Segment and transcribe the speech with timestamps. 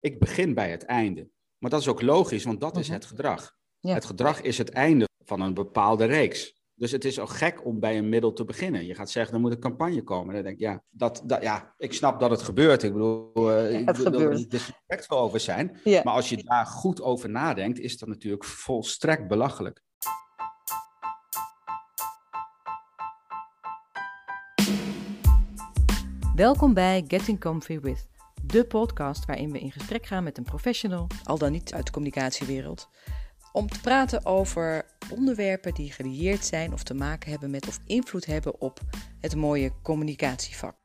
[0.00, 1.28] ik begin bij het einde.
[1.58, 2.94] Maar dat is ook logisch, want dat is Mhm.
[2.96, 3.56] het gedrag.
[3.80, 3.94] Ja.
[3.94, 6.56] Het gedrag is het einde van een bepaalde reeks.
[6.74, 8.86] Dus het is ook gek om bij een middel te beginnen.
[8.86, 10.34] Je gaat zeggen, er moet een campagne komen.
[10.34, 12.82] Dan denk ik, ja, dat, dat, ja ik snap dat het gebeurt.
[12.82, 15.80] Ik bedoel, eh, ik wil er niet disrespectvol over zijn.
[15.84, 16.00] Ja.
[16.04, 19.82] Maar als je daar goed over nadenkt, is dat natuurlijk volstrekt belachelijk.
[26.34, 28.08] Welkom bij Getting Comfy With,
[28.48, 31.06] de podcast waarin we in gesprek gaan met een professional.
[31.24, 32.88] al dan niet uit de communicatiewereld,
[33.52, 38.26] om te praten over onderwerpen die gelieerd zijn of te maken hebben met of invloed
[38.26, 38.80] hebben op
[39.20, 40.76] het mooie communicatievak.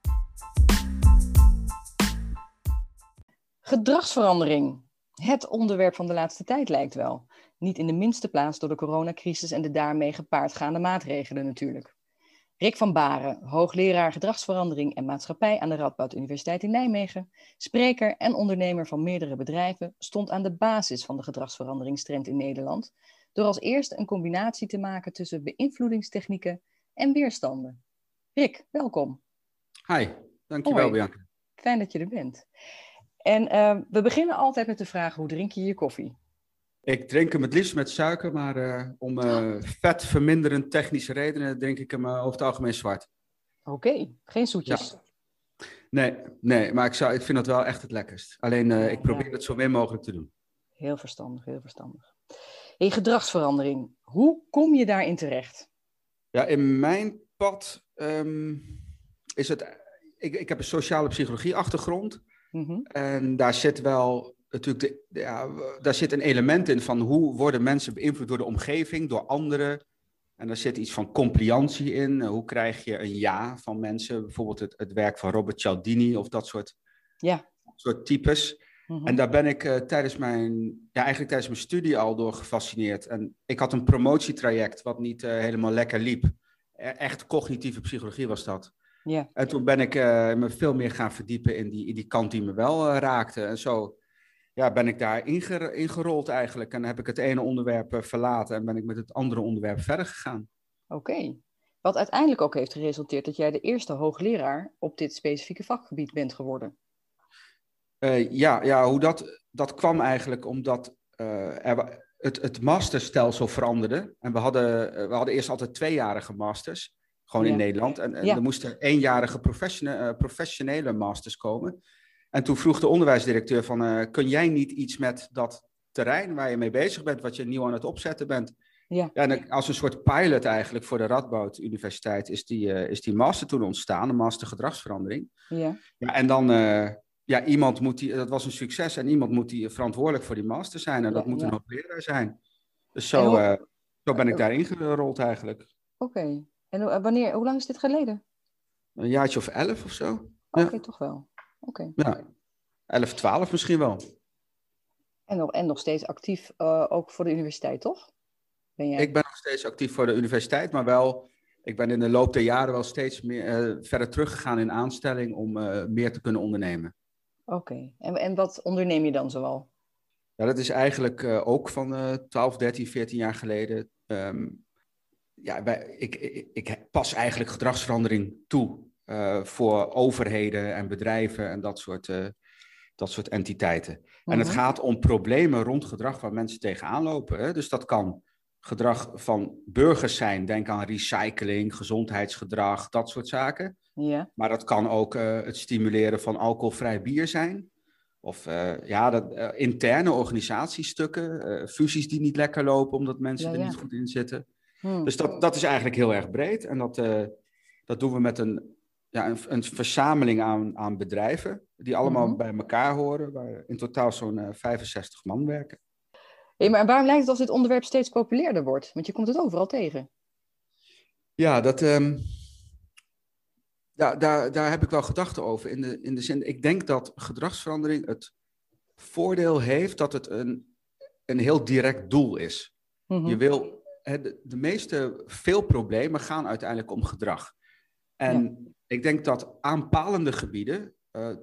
[3.62, 4.82] Gedragsverandering.
[5.14, 7.26] Het onderwerp van de laatste tijd lijkt wel.
[7.58, 11.96] Niet in de minste plaats door de coronacrisis en de daarmee gepaardgaande maatregelen natuurlijk.
[12.58, 18.34] Rick van Baren, hoogleraar gedragsverandering en maatschappij aan de Radboud Universiteit in Nijmegen, spreker en
[18.34, 22.94] ondernemer van meerdere bedrijven, stond aan de basis van de gedragsveranderingstrend in Nederland
[23.34, 26.62] door als eerste een combinatie te maken tussen beïnvloedingstechnieken
[26.94, 27.84] en weerstanden.
[28.34, 29.22] Rick, welkom.
[29.88, 30.08] Hi,
[30.48, 30.90] dankjewel.
[30.90, 31.26] Bianca.
[31.56, 32.48] Fijn dat je er bent.
[33.18, 36.16] En eh, we beginnen altijd met de vraag: hoe drink je je koffie?
[36.86, 41.80] Ik drink hem het liefst met suiker, maar eh, om eh vetverminderend technische redenen drink
[41.80, 43.10] ik hem eh, over het algemeen zwart.
[43.64, 44.96] Oké, geen zoetjes.
[45.90, 48.38] Nee, nee, maar ik, zou, ik vind dat wel echt het lekkerst.
[48.40, 49.32] Alleen ik probeer ja.
[49.32, 50.32] het zo min mogelijk te doen.
[50.74, 52.16] Heel verstandig, heel verstandig.
[52.78, 53.90] Hey, gedragsverandering.
[54.02, 55.70] Hoe kom je daarin terecht?
[56.30, 58.56] Ja, in mijn pad ehm,
[59.36, 59.80] is het.
[60.18, 62.24] Ik, ik heb een sociale psychologie achtergrond.
[62.52, 62.80] Mhm.
[62.84, 64.96] En daar zit wel natuurlijk.
[65.10, 65.48] De, ja,
[65.82, 69.86] daar zit een element in van hoe worden mensen beïnvloed door de omgeving, door anderen.
[70.36, 72.22] En daar zit iets van compliantie in.
[72.22, 74.22] Eh, Hoe krijg je een ja van mensen?
[74.22, 76.76] Bijvoorbeeld het, het werk van Robert Cialdini of dat soort,
[77.18, 77.50] Ja.
[77.76, 78.62] soort types.
[78.88, 79.08] Mhm.
[79.08, 80.54] En daar ben ik eh, tijdens mijn,
[80.92, 83.06] ja, eigenlijk tijdens mijn studie al door gefascineerd.
[83.08, 86.24] En ik had een promotietraject wat niet eh, helemaal lekker liep.
[86.76, 88.74] E- echt cognitieve psychologie was dat.
[89.04, 89.30] ja.
[89.34, 89.94] En toen ben ik
[90.38, 93.44] me veel meer gaan verdiepen in die, in die kant die me wel raakte.
[93.44, 93.98] En zo
[94.54, 96.74] ja, ben ik daar inge- ingerold eigenlijk.
[96.74, 99.80] En heb ik het ene onderwerp eh, verlaten en ben ik met het andere onderwerp
[99.80, 100.48] verder gegaan.
[100.88, 101.36] Oké.
[101.82, 106.34] Wat uiteindelijk ook heeft geresulteerd dat jij de eerste hoogleraar op dit specifieke vakgebied bent
[106.34, 106.78] geworden.
[107.98, 114.16] Eh, ja, ja, hoe dat, dat kwam eigenlijk omdat eh, er, het, het masterstelsel veranderde.
[114.20, 117.52] En we hadden, we hadden eerst altijd tweejarige masters, gewoon Ja.
[117.52, 118.00] in Nederland.
[118.00, 118.36] En, en Ja.
[118.36, 121.82] er moesten eenjarige professione- professionele masters komen.
[122.34, 126.50] En toen vroeg de onderwijsdirecteur van, eh, kun jij niet iets met dat terrein waar
[126.50, 128.54] je mee bezig bent, wat je nieuw aan het opzetten bent?
[128.88, 129.10] Ja.
[129.14, 133.02] Ja, en als een soort pilot eigenlijk voor de Radboud Universiteit is die, eh, is
[133.02, 135.30] die master toen ontstaan, een master gedragsverandering.
[135.50, 135.78] Ja.
[135.98, 136.90] Ja, en dan, eh,
[137.24, 140.44] ja, iemand moet die, dat was een succes en iemand moet die verantwoordelijk voor die
[140.44, 142.40] master zijn en dat moet een hoogleraar zijn.
[142.92, 143.68] Dus zo, hoe-
[144.04, 145.68] zo ben ik daarin gerold eigenlijk.
[145.98, 146.44] Oké.
[146.70, 148.24] En hoe- wanneer, hoe lang is dit geleden?
[148.96, 150.30] Een jaartje of elf of zo.
[150.52, 150.64] Ja.
[150.64, 151.28] Oké, toch wel.
[151.66, 151.92] Oké.
[151.96, 152.22] Ja,
[152.86, 154.00] elf, twaalf misschien wel.
[155.26, 158.12] En, nog, en nog steeds actief eh, ook voor de universiteit, toch?
[158.76, 159.02] Ben jij?
[159.02, 161.30] Ik ben nog steeds actief voor de universiteit, maar wel,
[161.64, 165.36] ik ben in de loop der jaren wel steeds meer, eh, verder teruggegaan in aanstelling
[165.36, 166.96] om eh, meer te kunnen ondernemen.
[167.46, 167.94] Oké.
[168.00, 169.72] En, en wat onderneem je dan zoal?
[170.36, 173.90] Ja, dat is eigenlijk ook van eh 12, 13, 14 jaar geleden.
[174.06, 174.48] Ehm,
[175.34, 181.62] ja, wij, ik, ik, ik pas eigenlijk gedragsverandering toe eh, voor overheden en bedrijven en
[181.62, 182.26] dat soort, eh,
[182.96, 184.00] dat soort entiteiten.
[184.26, 184.58] En het Mhm.
[184.58, 187.40] gaat om problemen rond gedrag waar mensen tegenaan lopen.
[187.40, 187.54] Hè?
[187.54, 188.22] Dus dat kan
[188.60, 190.46] gedrag van burgers zijn.
[190.46, 193.78] Denk aan recycling, gezondheidsgedrag, dat soort zaken.
[193.94, 194.30] Ja.
[194.36, 197.72] Maar dat kan ook eh, het stimuleren van alcoholvrij bier zijn.
[198.20, 198.46] Of
[198.84, 203.94] ja, dat, interne organisatiestukken, fusies die niet lekker lopen omdat mensen Ja, er niet goed
[203.94, 204.46] in zitten.
[204.80, 205.04] Hm.
[205.04, 206.66] Dus dat, dat is eigenlijk heel erg breed.
[206.66, 206.96] En dat,
[207.86, 208.76] dat doen we met een,
[209.14, 212.38] ja, een, een verzameling aan, aan bedrijven, die allemaal Mhm.
[212.38, 215.80] bij elkaar horen, waar in totaal zo'n eh, 65 man werken.
[216.58, 218.94] Hey, maar waarom lijkt het als dit onderwerp steeds populairder wordt?
[218.94, 220.10] Want je komt het overal tegen.
[221.34, 222.18] Ja, dat, ehm,
[223.92, 225.70] ja daar, daar heb ik wel gedachten over.
[225.70, 228.34] In de, in de zin, ik denk dat gedragsverandering het
[228.96, 230.76] voordeel heeft dat het een,
[231.26, 232.76] een heel direct doel is.
[233.06, 233.26] Mhm.
[233.28, 237.54] Je wil, de, de meeste, veel problemen gaan uiteindelijk om gedrag.
[238.16, 241.36] En ik denk dat aanpalende gebieden eh,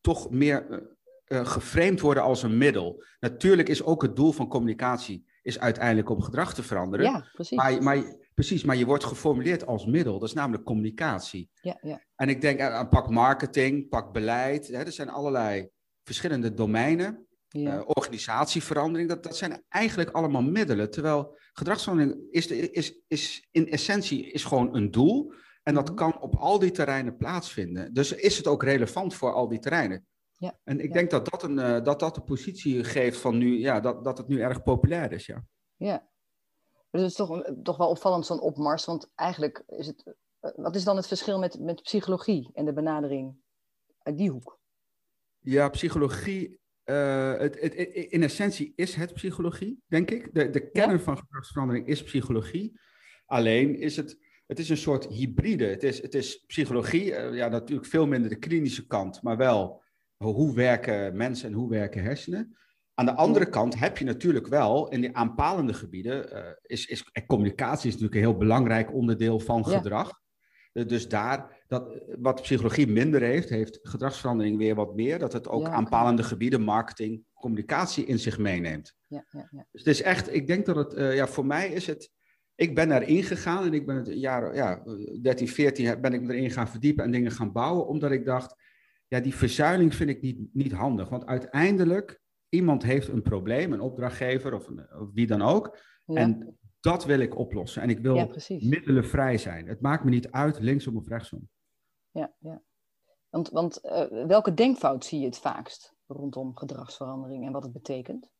[0.00, 0.88] toch meer
[1.24, 3.04] eh, geframed worden als een middel.
[3.20, 7.06] Natuurlijk is ook het doel van communicatie is uiteindelijk om gedrag te veranderen.
[7.06, 7.56] Ja, precies.
[7.56, 10.18] Maar, maar, precies, maar je wordt geformuleerd als middel.
[10.18, 11.50] Dat is namelijk communicatie.
[11.54, 12.02] Ja, ja.
[12.16, 14.68] En ik denk aan, pak marketing, pak beleid.
[14.68, 15.68] Hè, er zijn allerlei
[16.04, 17.26] verschillende domeinen.
[17.48, 17.80] Ja.
[17.80, 20.90] organisatieverandering, dat, dat zijn eigenlijk allemaal middelen.
[20.90, 25.32] Terwijl gedragsverandering is, is, is in essentie is gewoon een doel.
[25.62, 25.94] En dat mhm.
[25.94, 27.94] kan op al die terreinen plaatsvinden.
[27.94, 30.06] Dus is het ook relevant voor al die terreinen.
[30.42, 33.58] Ja, en ik denk dat dat, een, uh, dat dat de positie geeft van nu,
[33.58, 35.26] ja, dat, dat het nu erg populair is.
[35.26, 35.44] Ja,
[35.76, 36.10] ja.
[36.90, 40.16] Dus het is toch, toch wel opvallend zo'n opmars, want eigenlijk is het.
[40.40, 43.36] Eh, wat is dan het verschil met, met psychologie en de benadering
[43.98, 44.60] uit die hoek?
[45.38, 46.60] Ja, psychologie.
[46.84, 50.34] Uh, het, het, in essentie is het psychologie, denk ik.
[50.34, 52.80] De, de kern van gedragsverandering is psychologie.
[53.26, 55.64] Alleen is het het is een soort hybride.
[55.64, 59.82] Het is, het is psychologie, uh, ja, natuurlijk veel minder de klinische kant, maar wel
[60.16, 62.56] hoe werken mensen en hoe werken hersenen.
[62.94, 67.04] Aan de andere kant heb je natuurlijk wel in die aanpalende gebieden, uh, is, is,
[67.26, 70.20] communicatie is natuurlijk een heel belangrijk onderdeel van gedrag.
[70.72, 70.84] Ja.
[70.84, 75.18] dus daar, dat, wat psychologie minder heeft, heeft gedragsverandering weer wat meer.
[75.18, 78.94] Dat het ook aanpalende gebieden, marketing, communicatie in zich meeneemt.
[79.06, 79.66] Ja, ja, ja.
[79.70, 82.10] Dus het is echt, ik denk dat het, uh, ja, voor mij is het,
[82.54, 84.82] ik ben erin gegaan en ik ben het jaar ja,
[85.22, 88.54] 13, 14 ben ik erin gaan verdiepen en dingen gaan bouwen, omdat ik dacht,
[89.08, 91.08] ja, die verzuiling vind ik niet, niet handig.
[91.08, 95.78] Want uiteindelijk, iemand heeft een probleem, een opdrachtgever of, een, of wie dan ook.
[96.06, 97.82] En dat wil ik oplossen.
[97.82, 98.28] En ik wil ja,
[98.58, 99.66] middelen vrij zijn.
[99.66, 101.48] Het maakt me niet uit, linksom of rechtsom.
[102.10, 102.62] Ja, ja.
[103.28, 108.30] Want, want uh, welke denkfout zie je het vaakst rondom gedragsverandering en wat het betekent?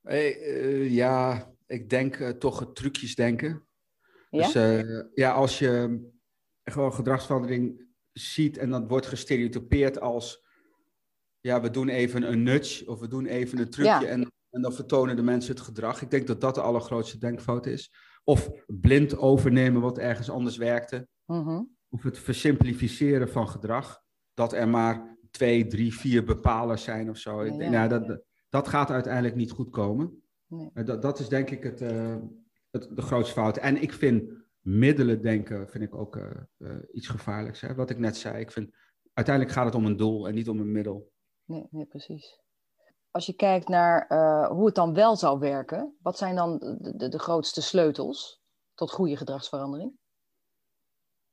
[0.00, 3.66] Hey, uh, ja, ik denk uh, toch het trucjes denken.
[4.30, 4.52] Ja?
[4.52, 4.52] Dus
[5.14, 6.00] ja, als je
[6.64, 10.46] gewoon gedragsverandering ziet en dat wordt gestereotypeerd als,
[11.40, 14.72] ja, we doen even een nudge of we doen even een trucje en, en dan
[14.72, 16.02] vertonen de mensen het gedrag.
[16.02, 17.92] Ik denk dat dat de allergrootste denkfout is.
[18.24, 21.08] Of blind overnemen wat ergens anders werkte.
[21.26, 21.62] Mhm.
[21.88, 24.00] Of het versimplificeren van gedrag.
[24.34, 27.42] Dat er maar twee, drie, vier bepalers zijn of zo.
[27.42, 30.21] Denk, nou, dat, dat gaat uiteindelijk niet goed komen.
[30.52, 30.84] Nee.
[30.84, 32.16] Dat, dat is denk ik het, uh,
[32.70, 33.56] het, de grootste fout.
[33.56, 37.60] En ik vind middelen denken vind ik ook uh, uh, iets gevaarlijks.
[37.60, 37.74] Hè?
[37.74, 38.74] Wat ik net zei, ik vind
[39.12, 41.12] uiteindelijk gaat het om een doel en niet om een middel.
[41.44, 42.40] Nee, nee precies.
[43.10, 44.06] Als je kijkt naar
[44.48, 48.42] hoe het dan wel zou werken, wat zijn dan de, de, de grootste sleutels
[48.74, 49.92] tot goede gedragsverandering?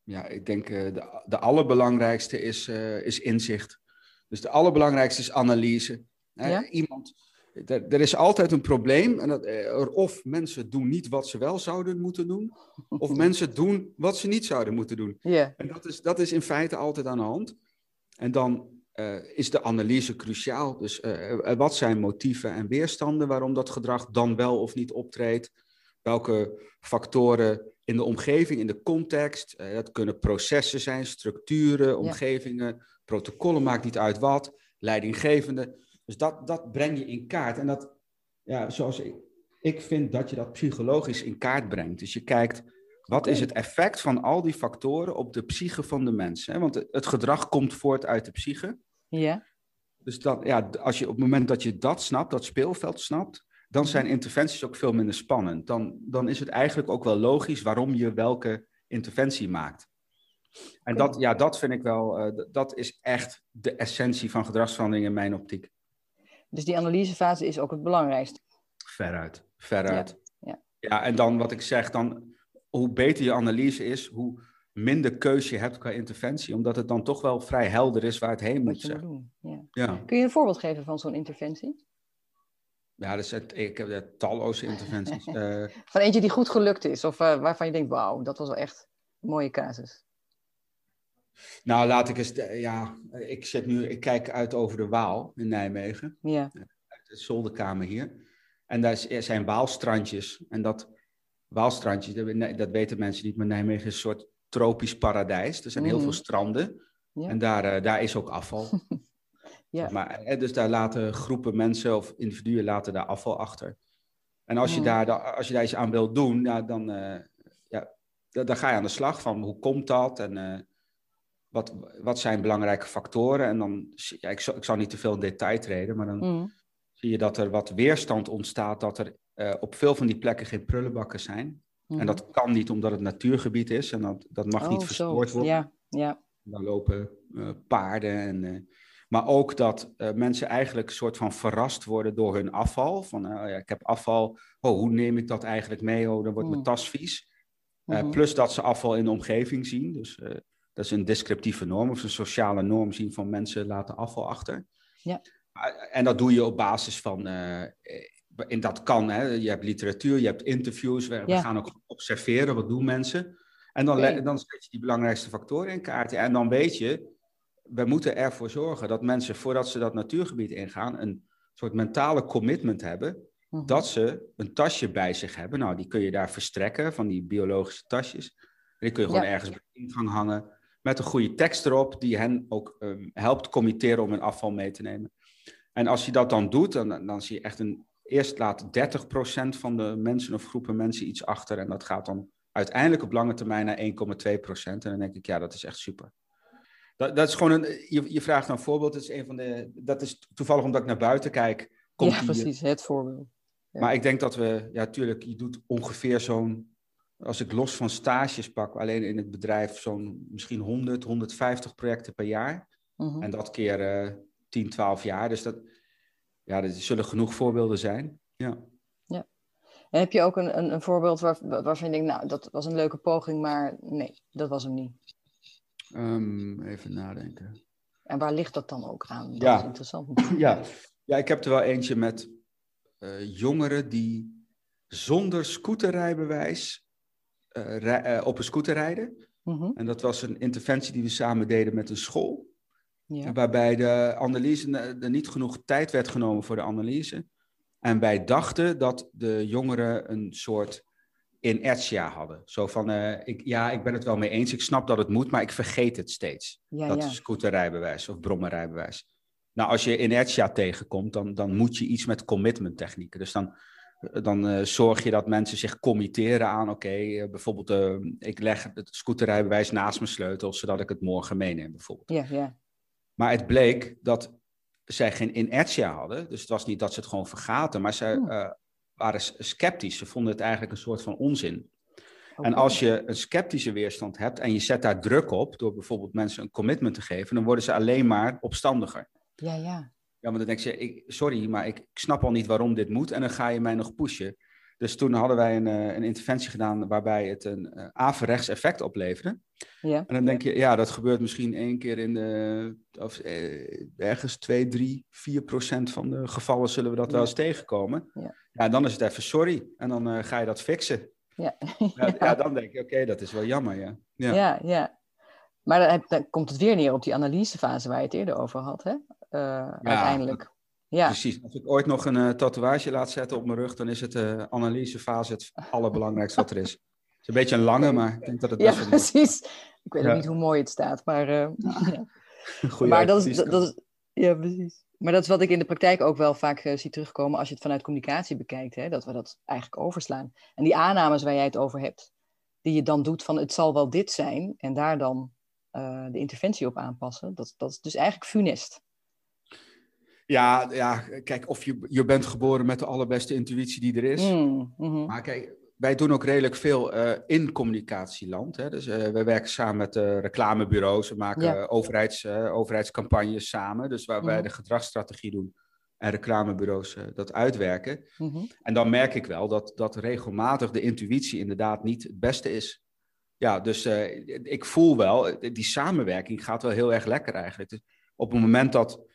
[0.04, 2.68] Ja, ik denk de, de allerbelangrijkste is,
[3.04, 3.80] is inzicht.
[4.27, 6.04] Dus de allerbelangrijkste is analyse.
[6.33, 6.69] Ja?
[6.69, 7.13] Iemand
[7.65, 9.19] er, is altijd een probleem.
[9.19, 12.53] En dat, er, of mensen doen niet wat ze wel zouden moeten doen,
[12.89, 15.17] of mensen doen wat ze niet zouden moeten doen.
[15.21, 15.49] Yeah.
[15.57, 17.55] En dat is, dat is in feite altijd aan de hand.
[18.15, 20.77] En dan uh, is de analyse cruciaal.
[20.77, 25.51] Dus uh, wat zijn motieven en weerstanden waarom dat gedrag dan wel of niet optreedt?
[26.01, 29.55] Welke factoren in de omgeving, in de context?
[29.57, 35.87] Uh, dat kunnen processen zijn, structuren, omgevingen, protocollen, maakt niet uit wat, leidinggevende.
[36.09, 37.57] Dus dat, dat breng je in kaart.
[37.57, 37.95] En dat,
[38.44, 39.15] ja, zoals ik,
[39.59, 42.00] ik vind dat je dat psychologisch in kaart brengt.
[42.00, 42.63] Dus je kijkt,
[43.01, 46.59] wat is het effect van al die factoren op de psyche van de mensen?
[46.59, 48.77] Want het gedrag komt voort uit de psyche.
[49.07, 49.45] Ja.
[49.97, 53.45] Dus dat, ja, als je op het moment dat je dat snapt, dat speelveld snapt,
[53.67, 55.67] dan zijn interventies ook veel minder spannend.
[55.67, 59.88] Dan, dan is het eigenlijk ook wel logisch waarom je welke interventie maakt.
[60.83, 65.07] En dat, ja, dat vind ik wel, uh, dat is echt de essentie van gedragsverandering
[65.07, 65.69] in mijn optiek.
[66.49, 68.39] Dus die analysefase is ook het belangrijkste.
[68.85, 70.19] Veruit, veruit.
[70.39, 70.61] Ja, ja.
[70.79, 72.33] ja en dan wat ik zeg, dan,
[72.69, 74.41] hoe beter je analyse is, hoe
[74.71, 78.29] minder keuze je hebt qua interventie, omdat het dan toch wel vrij helder is waar
[78.29, 78.81] het heen moet.
[78.81, 79.01] Zeg.
[79.01, 79.31] Doen.
[79.39, 79.61] Ja.
[79.71, 80.01] ja.
[80.06, 81.87] Kun je een voorbeeld geven van zo'n interventie?
[82.95, 85.27] Ja, dus het, ik heb talloze interventies.
[85.27, 88.47] uh, van eentje die goed gelukt is, of uh, waarvan je denkt, wauw, dat was
[88.47, 88.87] wel echt
[89.19, 90.06] een mooie casus.
[91.63, 92.31] Nou, laat ik eens.
[92.51, 96.17] Ja, ik, zit nu, ik kijk uit over de Waal in Nijmegen.
[96.21, 96.41] Ja.
[96.87, 98.27] Uit de zolderkamer hier.
[98.65, 100.43] En daar zijn Waalstrandjes.
[100.49, 100.89] En dat
[101.47, 105.65] Waalstrandje, dat weten mensen niet, maar Nijmegen is een soort tropisch paradijs.
[105.65, 106.03] Er zijn heel mhm.
[106.03, 106.81] veel stranden.
[107.11, 107.29] Ja.
[107.29, 108.69] En daar, eh, daar is ook afval.
[109.69, 109.89] ja.
[109.91, 113.77] maar, dus daar laten groepen mensen of individuen laten daar afval achter.
[114.45, 117.15] En als je, daar, als je daar iets aan wilt doen, dan, uh,
[117.67, 117.91] ja,
[118.29, 120.59] dan, ga je aan de slag van hoe komt dat en uh,
[121.49, 123.47] wat, wat zijn belangrijke factoren?
[123.47, 126.18] En dan, ja, ik, zal, ik zal niet te veel in detail treden, maar dan
[126.18, 126.51] mm.
[126.94, 130.45] zie je dat er wat weerstand ontstaat, dat er uh, op veel van die plekken
[130.45, 131.45] geen prullenbakken zijn.
[131.45, 131.59] Mm.
[131.87, 132.06] En mm-hmm.
[132.06, 135.51] dat kan niet omdat het natuurgebied is en dat, dat mag oh, niet verstoord worden.
[135.51, 136.21] Ja, ja.
[136.44, 138.44] Daar lopen uh, paarden en...
[138.44, 138.59] Uh,
[139.09, 143.03] maar ook dat uh, mensen eigenlijk een soort van verrast worden door hun afval.
[143.03, 146.11] Van, uh, ja, ik heb afval, oh, hoe neem ik dat eigenlijk mee?
[146.11, 146.65] Oh, dan wordt mijn mm.
[146.65, 147.29] tas vies.
[147.85, 148.11] -hmm.
[148.11, 149.94] Plus dat ze afval in de omgeving zien.
[149.94, 150.19] Dus
[150.73, 154.66] dat is een descriptieve norm of een sociale norm zien van mensen laten afval achter.
[155.02, 155.21] Ja.
[155.92, 157.61] En dat doe je op basis van, uh,
[158.47, 159.23] en dat kan, hè?
[159.23, 163.38] je hebt literatuur, je hebt interviews, we, gaan ook observeren, wat doen mensen.
[163.73, 166.14] En dan, dan zet je die belangrijkste factoren in kaart.
[166.14, 167.18] En dan weet je,
[167.64, 172.81] we moeten ervoor zorgen dat mensen, voordat ze dat natuurgebied ingaan, een soort mentale commitment
[172.81, 173.66] hebben mhm.
[173.66, 175.59] dat ze een tasje bij zich hebben.
[175.59, 178.38] Nou, die kun je daar verstrekken, van die biologische tasjes.
[178.80, 180.58] Die kun je gewoon ergens bij de ingang hangen.
[180.89, 184.71] Met een goede tekst erop, die hen ook um, helpt committeren om hun afval mee
[184.71, 185.11] te nemen.
[185.73, 187.85] En als je dat dan doet, dan, dan zie je echt een.
[188.03, 188.69] Eerst laat 30%
[189.49, 191.57] van de mensen of groepen mensen iets achter.
[191.57, 193.83] En dat gaat dan uiteindelijk op lange termijn naar 1,2%.
[194.63, 196.11] En dan denk ik, ja, dat is echt super.
[196.97, 197.85] Dat, dat is gewoon een.
[197.89, 198.93] Je, je vraagt een voorbeeld.
[198.93, 201.87] Dat is, een van de, dat is toevallig omdat ik naar buiten kijk.
[201.95, 203.27] Komt ja, precies, het voorbeeld.
[203.71, 206.77] Maar ik denk dat we, ja, tuurlijk, je doet ongeveer zo'n
[207.19, 212.14] als ik los van stages pak, alleen in het bedrijf zo'n misschien 100, 150 projecten
[212.14, 212.68] per jaar.
[212.95, 213.21] Mhm.
[213.21, 214.14] En dat keer uh,
[214.49, 215.30] 10, 12 jaar.
[215.30, 215.56] Dus dat,
[216.44, 218.19] ja, er zullen genoeg voorbeelden zijn.
[218.35, 218.57] Ja.
[219.06, 219.28] ja.
[219.90, 222.66] En heb je ook een, een, een voorbeeld waar, waarvan je denkt, nou, dat was
[222.66, 224.92] een leuke poging, maar nee, dat was hem niet?
[225.95, 227.64] Um, even nadenken.
[228.04, 229.31] En waar ligt dat dan ook aan?
[229.31, 229.57] Dat ja.
[229.57, 230.21] is interessant.
[230.38, 230.61] Ja.
[231.04, 232.30] ja, ik heb er wel eentje met
[232.99, 234.45] uh, jongeren die
[234.88, 236.88] zonder scooterrijbewijs
[237.57, 239.27] uh, op een scooter rijden.
[239.44, 239.71] Mhm.
[239.75, 242.47] En dat was een interventie die we samen deden met een school.
[243.06, 243.33] Ja.
[243.33, 247.25] Waarbij de analyse, er niet genoeg tijd werd genomen voor de analyse.
[247.79, 250.83] En wij dachten dat de jongeren een soort
[251.39, 252.41] inertia hadden.
[252.45, 255.09] Zo van, uh, ik, ja, ik ben het wel mee eens, ik snap dat het
[255.09, 256.61] moet, maar ik vergeet het steeds.
[256.68, 257.09] Ja, dat ja.
[257.09, 259.07] scooterrijbewijs of brommerrijbewijs.
[259.53, 263.19] Nou, als je inertia tegenkomt, dan, dan moet je iets met commitment technieken.
[263.19, 263.53] Dus dan
[263.99, 268.63] dan uh, zorg je dat mensen zich committeren aan, oké, uh, bijvoorbeeld, uh, ik leg
[268.73, 272.09] het scooterrijbewijs naast mijn sleutel, zodat ik het morgen meeneem, bijvoorbeeld.
[272.09, 272.56] Ja, ja.
[273.13, 274.37] Maar het bleek dat
[274.83, 278.15] zij geen inertia hadden, dus het was niet dat ze het gewoon vergaten, maar zij
[278.15, 278.51] oh.
[278.94, 279.97] waren sceptisch.
[279.97, 281.71] Ze vonden het eigenlijk een soort van onzin.
[282.35, 286.13] En als je een sceptische weerstand hebt en je zet daar druk op, door bijvoorbeeld
[286.13, 289.09] mensen een commitment te geven, dan worden ze alleen maar opstandiger.
[289.35, 289.91] Ja, ja.
[290.19, 292.90] Ja, maar dan denk je, ik, sorry, maar ik, ik, snap al niet waarom dit
[292.90, 293.11] moet.
[293.11, 294.35] En dan ga je mij nog pushen.
[294.78, 298.81] Dus toen hadden wij een, uh, een interventie gedaan waarbij het een uh, averechts effect
[298.81, 299.40] opleverde.
[299.81, 300.04] Ja.
[300.07, 304.38] En dan denk je, ja, dat gebeurt misschien één keer in de, of eh, ergens
[304.38, 308.09] 2, 3, 4 procent van de gevallen zullen we dat wel eens tegenkomen.
[308.14, 308.35] Ja.
[308.52, 309.68] ja, dan is het even sorry.
[309.78, 311.09] En dan uh, ga je dat fixen.
[311.40, 311.57] Ja.
[312.19, 312.35] ja.
[312.35, 313.97] dan denk je, oké, dat is wel jammer, ja.
[314.16, 314.59] Ja, ja.
[314.64, 314.99] ja.
[315.64, 318.59] Maar dan, dan, komt het weer neer op die analysefase waar je het eerder over
[318.59, 318.95] had, hè?
[319.30, 320.52] Uh, uiteindelijk.
[320.88, 321.06] Ja.
[321.06, 321.44] Precies.
[321.44, 324.12] Als ik ooit nog een uh, tatoeage laat zetten op mijn rug, dan is het
[324.12, 326.71] de uh, analysefase het allerbelangrijkste wat er is.
[326.71, 326.81] Het
[327.21, 329.42] is een beetje een lange, maar ik denk dat het best Ja, precies.
[329.83, 331.30] Ik weet ook niet hoe mooi het staat, maar...
[331.31, 331.56] ja.
[332.80, 333.80] maar dat is, dat, is...
[334.14, 334.83] Ja, precies.
[334.98, 337.54] Maar dat is wat ik in de praktijk ook wel vaak zie terugkomen als je
[337.54, 338.76] het vanuit communicatie bekijkt.
[338.76, 338.90] Hè?
[338.90, 340.33] Dat we dat eigenlijk overslaan.
[340.56, 342.12] En die aannames waar jij het over hebt,
[342.62, 345.31] die je dan doet van het zal wel dit zijn en daar dan
[346.12, 348.81] de interventie op aanpassen, dat, dat is dus eigenlijk funest.
[350.31, 354.31] Ja, ja, kijk, of je, je bent geboren met de allerbeste intuïtie die er is.
[354.31, 355.06] Mm, mhm.
[355.06, 358.57] Maar kijk, wij doen ook redelijk veel uh, in communicatieland.
[358.57, 358.69] Hè?
[358.69, 361.09] Dus uh, we werken samen met uh, reclamebureaus.
[361.09, 363.90] We maken overheids, overheidscampagnes samen.
[363.90, 364.44] Dus waar wij mhm.
[364.44, 365.54] de gedragsstrategie doen
[365.98, 368.06] en reclamebureaus dat uitwerken.
[368.18, 368.45] Mhm.
[368.62, 372.83] En dan merk ik wel dat, dat regelmatig de intuïtie inderdaad niet het beste is.
[373.38, 373.86] Ja, dus
[374.44, 377.69] ik voel wel, die samenwerking gaat wel heel erg lekker eigenlijk.
[377.69, 377.81] Dus
[378.16, 379.07] op het moment dat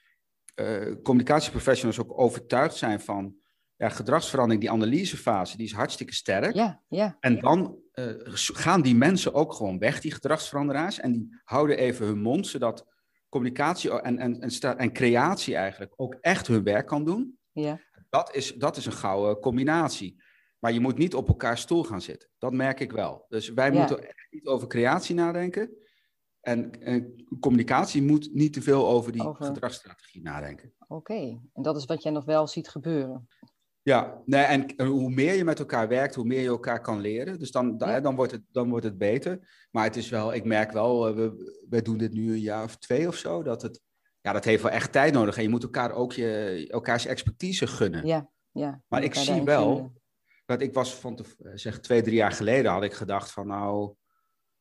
[0.54, 3.37] uh, communicatieprofessionals ook overtuigd zijn van
[3.76, 6.54] ja, gedragsverandering, die analysefase, die is hartstikke sterk.
[6.54, 11.40] Ja, ja, en dan uh, gaan die mensen ook gewoon weg, die gedragsveranderaars, en die
[11.44, 12.87] houden even hun mond, zodat
[13.28, 17.38] communicatie en, en, en, en creatie eigenlijk ook echt hun werk kan doen.
[17.52, 17.80] Ja.
[18.11, 20.23] Dat, is, dat is een gouden combinatie.
[20.58, 22.28] Maar je moet niet op elkaar stoel gaan zitten.
[22.38, 23.25] Dat merk ik wel.
[23.28, 25.70] Dus wij moeten echt niet over creatie nadenken.
[26.44, 26.70] En,
[27.40, 30.72] communicatie moet niet te veel over die gedragsstrategie nadenken.
[30.88, 33.28] Oké, en dat is wat jij nog wel ziet gebeuren.
[33.82, 37.38] Ja, nee, en hoe meer je met elkaar werkt, hoe meer je elkaar kan leren.
[37.38, 39.66] Dus dan, dan, wordt, het, dan wordt het beter.
[39.70, 42.64] Maar het is wel, ik merk wel, eh, we, we doen dit nu een jaar
[42.64, 43.80] of twee of zo, dat het,
[44.20, 45.36] ja, dat heeft wel echt tijd nodig.
[45.36, 48.06] En je moet elkaar ook je, elkaars expertise gunnen.
[48.06, 48.82] Ja, ja.
[48.88, 49.92] Maar ik zie wel,
[50.46, 51.24] dat ik was van, te,
[51.54, 53.94] zeg, twee, drie jaar geleden had ik gedacht van, nou,